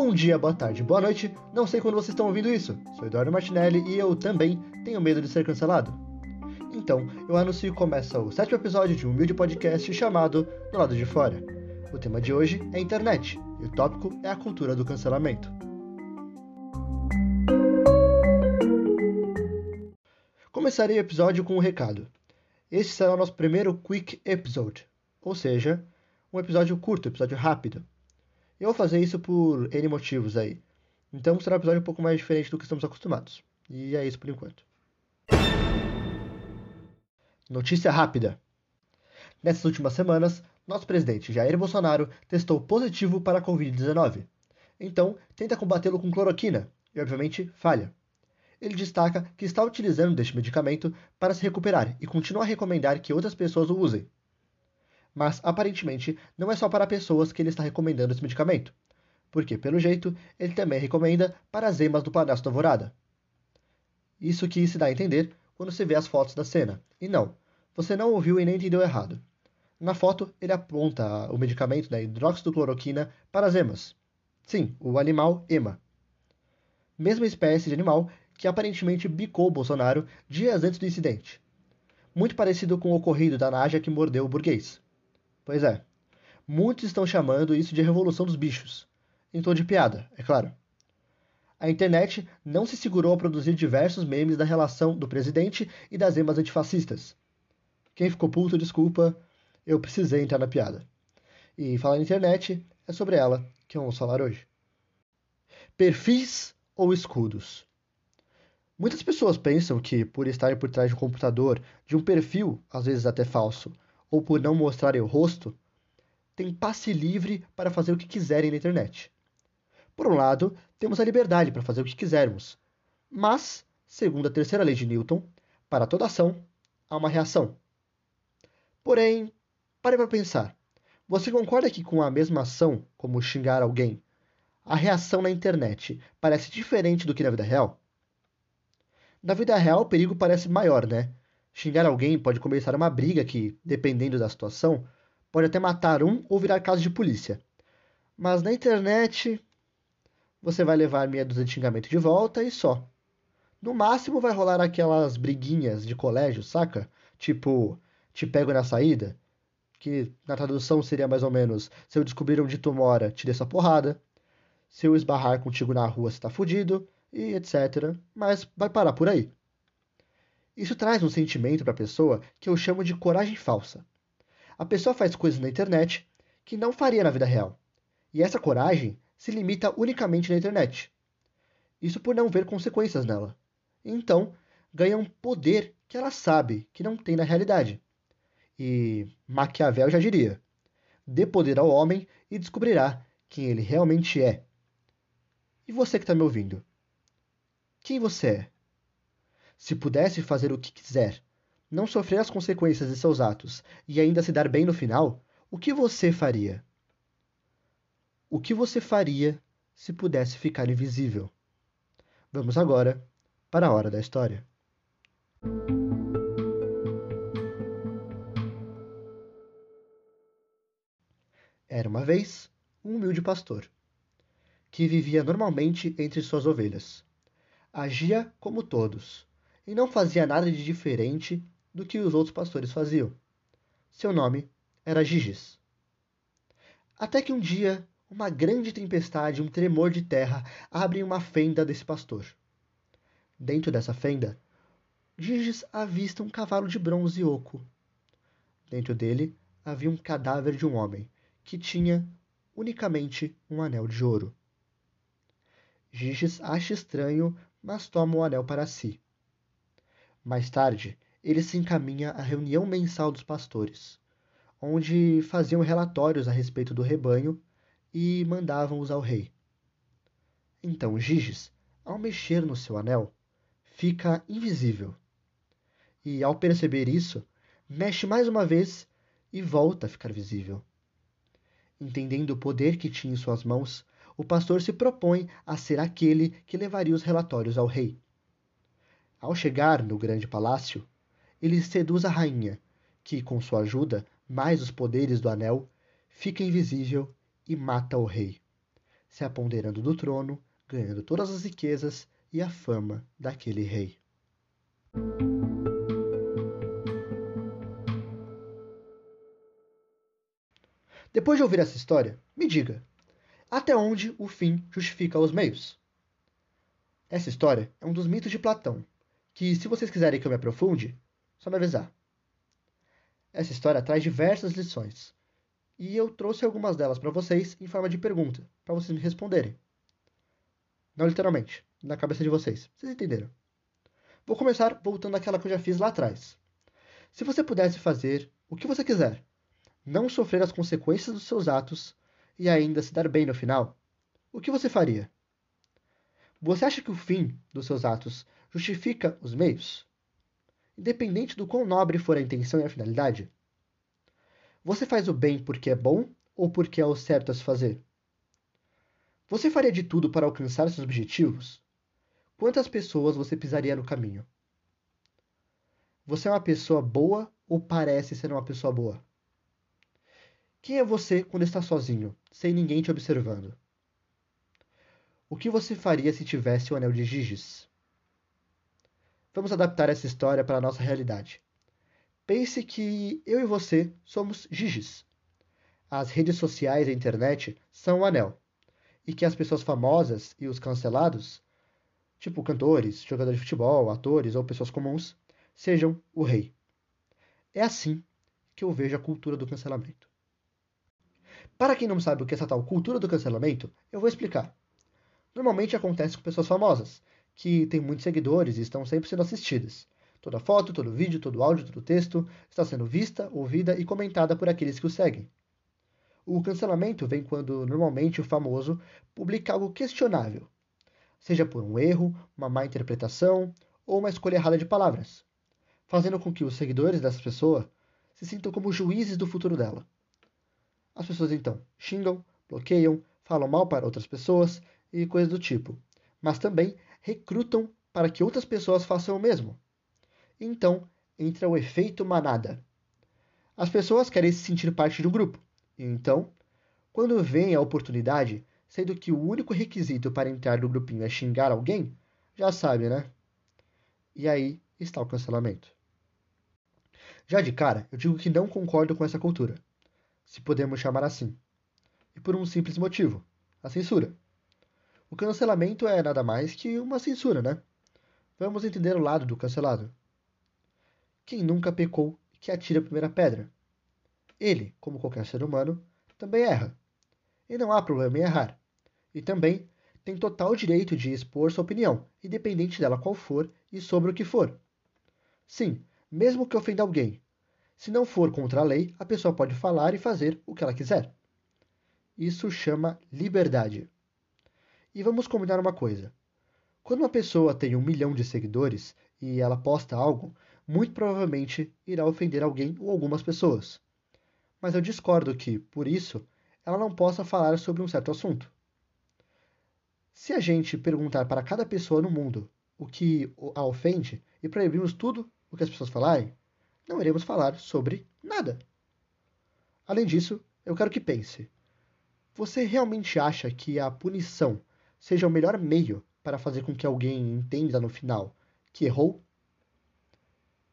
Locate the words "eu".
3.98-4.14, 7.28-7.36, 28.60-28.66, 99.66-99.80, 161.98-162.04, 164.86-164.96, 172.48-172.56, 320.26-320.30, 325.96-326.10, 335.46-335.52, 383.26-383.38, 398.64-398.72, 403.92-404.00, 457.92-457.98, 504.74-504.80, 520.66-520.74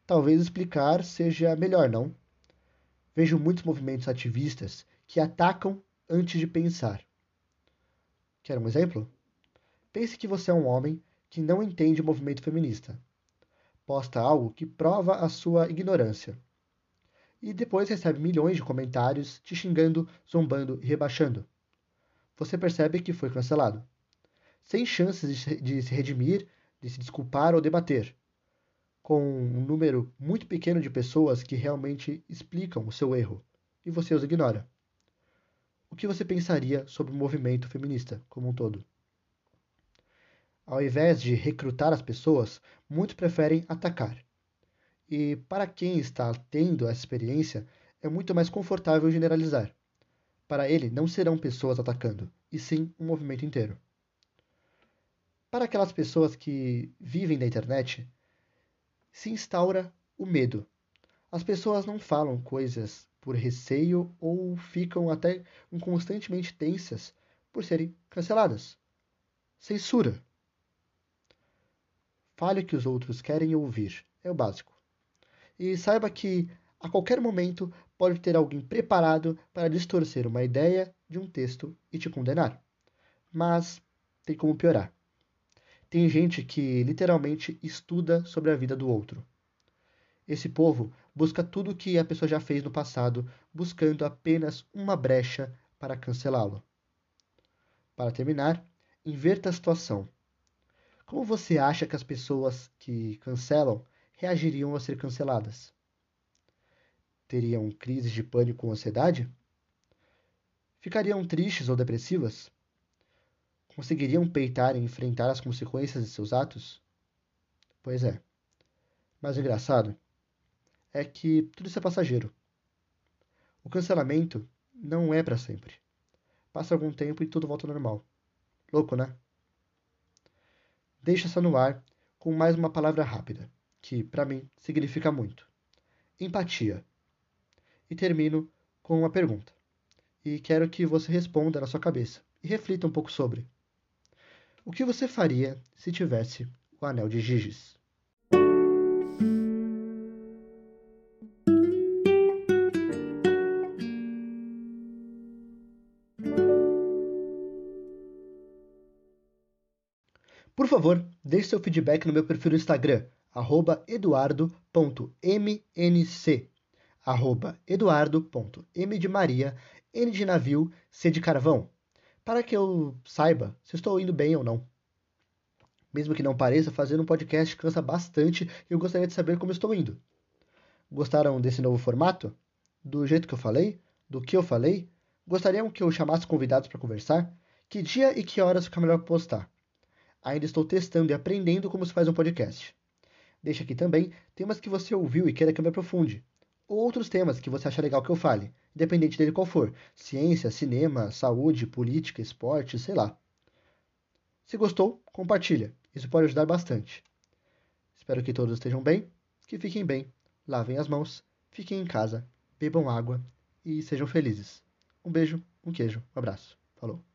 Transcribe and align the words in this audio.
Talvez 0.06 0.40
explicar 0.40 1.02
seja 1.02 1.56
melhor, 1.56 1.88
não? 1.88 2.14
Vejo 3.14 3.38
muitos 3.38 3.64
movimentos 3.64 4.08
ativistas 4.08 4.86
que 5.06 5.18
atacam 5.18 5.82
antes 6.08 6.38
de 6.38 6.46
pensar. 6.46 7.02
Quer 8.42 8.58
um 8.58 8.68
exemplo? 8.68 9.10
Pense 9.92 10.16
que 10.16 10.28
você 10.28 10.50
é 10.50 10.54
um 10.54 10.66
homem 10.66 11.02
que 11.28 11.40
não 11.40 11.62
entende 11.62 12.00
o 12.00 12.04
movimento 12.04 12.42
feminista. 12.42 12.96
Posta 13.84 14.20
algo 14.20 14.52
que 14.52 14.66
prova 14.66 15.16
a 15.16 15.28
sua 15.28 15.68
ignorância. 15.68 16.38
E 17.40 17.52
depois 17.52 17.88
recebe 17.88 18.20
milhões 18.20 18.56
de 18.56 18.62
comentários 18.62 19.40
te 19.40 19.54
xingando, 19.56 20.08
zombando 20.30 20.78
e 20.82 20.86
rebaixando. 20.86 21.46
Você 22.36 22.56
percebe 22.58 23.00
que 23.00 23.12
foi 23.12 23.30
cancelado. 23.30 23.82
Sem 24.66 24.84
chances 24.84 25.46
de 25.62 25.80
se 25.82 25.94
redimir, 25.94 26.46
de 26.82 26.90
se 26.90 26.98
desculpar 26.98 27.54
ou 27.54 27.60
debater 27.60 28.14
com 29.06 29.22
um 29.22 29.64
número 29.64 30.12
muito 30.18 30.48
pequeno 30.48 30.80
de 30.80 30.90
pessoas 30.90 31.40
que 31.44 31.54
realmente 31.54 32.24
explicam 32.28 32.84
o 32.84 32.90
seu 32.90 33.14
erro 33.14 33.40
e 33.84 33.90
você 33.92 34.12
os 34.12 34.24
ignora. 34.24 34.68
O 35.88 35.94
que 35.94 36.08
você 36.08 36.24
pensaria 36.24 36.84
sobre 36.88 37.12
o 37.12 37.16
movimento 37.16 37.68
feminista 37.68 38.20
como 38.28 38.48
um 38.48 38.52
todo? 38.52 38.84
Ao 40.66 40.82
invés 40.82 41.22
de 41.22 41.36
recrutar 41.36 41.92
as 41.92 42.02
pessoas, 42.02 42.60
muitos 42.90 43.14
preferem 43.14 43.64
atacar. 43.68 44.18
E 45.08 45.36
para 45.48 45.68
quem 45.68 46.00
está 46.00 46.34
tendo 46.50 46.88
essa 46.88 46.98
experiência, 46.98 47.64
é 48.02 48.08
muito 48.08 48.34
mais 48.34 48.50
confortável 48.50 49.08
generalizar. 49.08 49.72
Para 50.48 50.68
ele, 50.68 50.90
não 50.90 51.06
serão 51.06 51.38
pessoas 51.38 51.78
atacando, 51.78 52.28
e 52.50 52.58
sim 52.58 52.92
um 52.98 53.06
movimento 53.06 53.44
inteiro. 53.44 53.78
Para 55.56 55.64
aquelas 55.64 55.90
pessoas 55.90 56.36
que 56.36 56.92
vivem 57.00 57.38
da 57.38 57.46
internet, 57.46 58.06
se 59.10 59.30
instaura 59.30 59.90
o 60.18 60.26
medo. 60.26 60.66
As 61.32 61.42
pessoas 61.42 61.86
não 61.86 61.98
falam 61.98 62.38
coisas 62.38 63.08
por 63.22 63.34
receio 63.34 64.14
ou 64.20 64.54
ficam 64.58 65.08
até 65.10 65.42
constantemente 65.80 66.54
tensas 66.54 67.14
por 67.50 67.64
serem 67.64 67.96
canceladas. 68.10 68.76
Censura. 69.58 70.22
Fale 72.36 72.60
o 72.60 72.66
que 72.66 72.76
os 72.76 72.84
outros 72.84 73.22
querem 73.22 73.54
ouvir. 73.54 74.04
É 74.22 74.30
o 74.30 74.34
básico. 74.34 74.78
E 75.58 75.74
saiba 75.78 76.10
que 76.10 76.50
a 76.78 76.90
qualquer 76.90 77.18
momento 77.18 77.72
pode 77.96 78.20
ter 78.20 78.36
alguém 78.36 78.60
preparado 78.60 79.38
para 79.54 79.70
distorcer 79.70 80.26
uma 80.26 80.44
ideia 80.44 80.94
de 81.08 81.18
um 81.18 81.26
texto 81.26 81.74
e 81.90 81.98
te 81.98 82.10
condenar. 82.10 82.62
Mas 83.32 83.80
tem 84.22 84.36
como 84.36 84.54
piorar. 84.54 84.94
Tem 85.96 86.10
gente 86.10 86.42
que 86.42 86.82
literalmente 86.82 87.58
estuda 87.62 88.22
sobre 88.26 88.50
a 88.50 88.54
vida 88.54 88.76
do 88.76 88.86
outro. 88.86 89.24
Esse 90.28 90.46
povo 90.46 90.92
busca 91.14 91.42
tudo 91.42 91.70
o 91.70 91.74
que 91.74 91.96
a 91.96 92.04
pessoa 92.04 92.28
já 92.28 92.38
fez 92.38 92.62
no 92.62 92.70
passado, 92.70 93.26
buscando 93.50 94.04
apenas 94.04 94.66
uma 94.74 94.94
brecha 94.94 95.58
para 95.78 95.96
cancelá-lo. 95.96 96.62
Para 97.96 98.12
terminar, 98.12 98.62
inverta 99.06 99.48
a 99.48 99.52
situação. 99.54 100.06
Como 101.06 101.24
você 101.24 101.56
acha 101.56 101.86
que 101.86 101.96
as 101.96 102.02
pessoas 102.02 102.70
que 102.78 103.16
cancelam 103.22 103.82
reagiriam 104.18 104.74
a 104.74 104.80
ser 104.80 104.98
canceladas? 104.98 105.72
Teriam 107.26 107.70
crises 107.70 108.12
de 108.12 108.22
pânico 108.22 108.66
ou 108.66 108.72
ansiedade? 108.74 109.26
Ficariam 110.78 111.26
tristes 111.26 111.70
ou 111.70 111.74
depressivas? 111.74 112.54
Conseguiriam 113.76 114.26
peitar 114.26 114.74
e 114.74 114.78
enfrentar 114.78 115.30
as 115.30 115.38
consequências 115.38 116.02
de 116.02 116.10
seus 116.10 116.32
atos? 116.32 116.82
Pois 117.82 118.02
é. 118.02 118.22
Mas 119.20 119.36
o 119.36 119.40
engraçado 119.40 119.94
é 120.94 121.04
que 121.04 121.42
tudo 121.54 121.66
isso 121.66 121.78
é 121.78 121.82
passageiro. 121.82 122.34
O 123.62 123.68
cancelamento 123.68 124.48
não 124.74 125.12
é 125.12 125.22
para 125.22 125.36
sempre. 125.36 125.74
Passa 126.54 126.74
algum 126.74 126.90
tempo 126.90 127.22
e 127.22 127.26
tudo 127.26 127.46
volta 127.46 127.66
ao 127.66 127.72
normal. 127.74 128.02
Louco, 128.72 128.96
né? 128.96 129.14
Deixa 131.02 131.28
só 131.28 131.42
no 131.42 131.54
ar 131.54 131.84
com 132.18 132.32
mais 132.32 132.56
uma 132.56 132.70
palavra 132.70 133.04
rápida, 133.04 133.50
que 133.82 134.02
para 134.02 134.24
mim 134.24 134.48
significa 134.56 135.12
muito: 135.12 135.46
empatia. 136.18 136.82
E 137.90 137.94
termino 137.94 138.50
com 138.82 139.00
uma 139.00 139.10
pergunta. 139.10 139.52
E 140.24 140.40
quero 140.40 140.66
que 140.70 140.86
você 140.86 141.12
responda 141.12 141.60
na 141.60 141.66
sua 141.66 141.78
cabeça 141.78 142.22
e 142.42 142.48
reflita 142.48 142.86
um 142.86 142.90
pouco 142.90 143.12
sobre. 143.12 143.46
O 144.66 144.72
que 144.72 144.84
você 144.84 145.06
faria 145.06 145.62
se 145.76 145.92
tivesse 145.92 146.44
o 146.80 146.86
anel 146.86 147.08
de 147.08 147.20
Giges? 147.20 147.78
Por 160.56 160.66
favor, 160.66 161.08
deixe 161.24 161.50
seu 161.50 161.60
feedback 161.60 162.04
no 162.04 162.12
meu 162.12 162.24
perfil 162.24 162.50
no 162.50 162.56
Instagram, 162.56 163.06
eduardo.mnc, 163.86 164.50
eduardo.m 167.68 168.98
de 168.98 169.08
Maria, 169.08 169.56
N 169.94 170.10
de 170.10 170.24
navio, 170.24 170.72
C 170.90 171.08
de 171.08 171.20
carvão, 171.20 171.70
para 172.26 172.42
que 172.42 172.56
eu 172.56 172.98
saiba 173.04 173.56
se 173.62 173.76
estou 173.76 174.00
indo 174.00 174.12
bem 174.12 174.34
ou 174.34 174.42
não. 174.42 174.66
Mesmo 175.94 176.12
que 176.12 176.24
não 176.24 176.36
pareça, 176.36 176.72
fazer 176.72 176.98
um 176.98 177.04
podcast 177.04 177.56
cansa 177.56 177.80
bastante 177.80 178.50
e 178.68 178.74
eu 178.74 178.80
gostaria 178.80 179.06
de 179.06 179.12
saber 179.12 179.38
como 179.38 179.52
estou 179.52 179.72
indo. 179.72 179.96
Gostaram 180.90 181.40
desse 181.40 181.62
novo 181.62 181.78
formato? 181.78 182.36
Do 182.82 183.06
jeito 183.06 183.28
que 183.28 183.34
eu 183.34 183.38
falei? 183.38 183.80
Do 184.10 184.20
que 184.20 184.36
eu 184.36 184.42
falei? 184.42 184.90
Gostariam 185.24 185.70
que 185.70 185.84
eu 185.84 185.90
chamasse 185.92 186.26
convidados 186.26 186.68
para 186.68 186.80
conversar? 186.80 187.32
Que 187.68 187.80
dia 187.80 188.18
e 188.18 188.24
que 188.24 188.40
horas 188.40 188.64
fica 188.64 188.80
melhor 188.80 188.98
postar? 189.04 189.48
Ainda 190.20 190.46
estou 190.46 190.64
testando 190.64 191.12
e 191.12 191.14
aprendendo 191.14 191.70
como 191.70 191.86
se 191.86 191.92
faz 191.92 192.08
um 192.08 192.12
podcast. 192.12 192.74
Deixa 193.40 193.62
aqui 193.62 193.76
também 193.76 194.12
temas 194.34 194.58
que 194.58 194.68
você 194.68 194.96
ouviu 194.96 195.28
e 195.28 195.32
queira 195.32 195.52
que 195.52 195.60
eu 195.60 195.62
me 195.62 195.68
aprofunde. 195.68 196.24
Ou 196.66 196.78
outros 196.78 197.08
temas 197.08 197.38
que 197.38 197.48
você 197.48 197.68
acha 197.68 197.80
legal 197.80 198.02
que 198.02 198.10
eu 198.10 198.16
fale, 198.16 198.52
independente 198.76 199.16
dele 199.16 199.32
qual 199.32 199.46
for. 199.46 199.74
Ciência, 199.94 200.50
cinema, 200.50 201.10
saúde, 201.10 201.66
política, 201.66 202.20
esporte, 202.20 202.78
sei 202.78 202.94
lá. 202.94 203.18
Se 204.44 204.56
gostou, 204.56 205.02
compartilha. 205.06 205.74
Isso 205.94 206.08
pode 206.08 206.26
ajudar 206.26 206.44
bastante. 206.44 207.02
Espero 207.96 208.22
que 208.22 208.34
todos 208.34 208.54
estejam 208.54 208.82
bem, 208.82 209.10
que 209.48 209.58
fiquem 209.58 209.84
bem, 209.84 210.12
lavem 210.46 210.76
as 210.76 210.86
mãos, 210.86 211.24
fiquem 211.50 211.80
em 211.80 211.86
casa, 211.86 212.28
bebam 212.60 212.88
água 212.88 213.20
e 213.64 213.82
sejam 213.82 214.06
felizes. 214.06 214.62
Um 215.04 215.10
beijo, 215.10 215.42
um 215.64 215.72
queijo, 215.72 216.00
um 216.14 216.18
abraço. 216.18 216.56
Falou. 216.76 217.05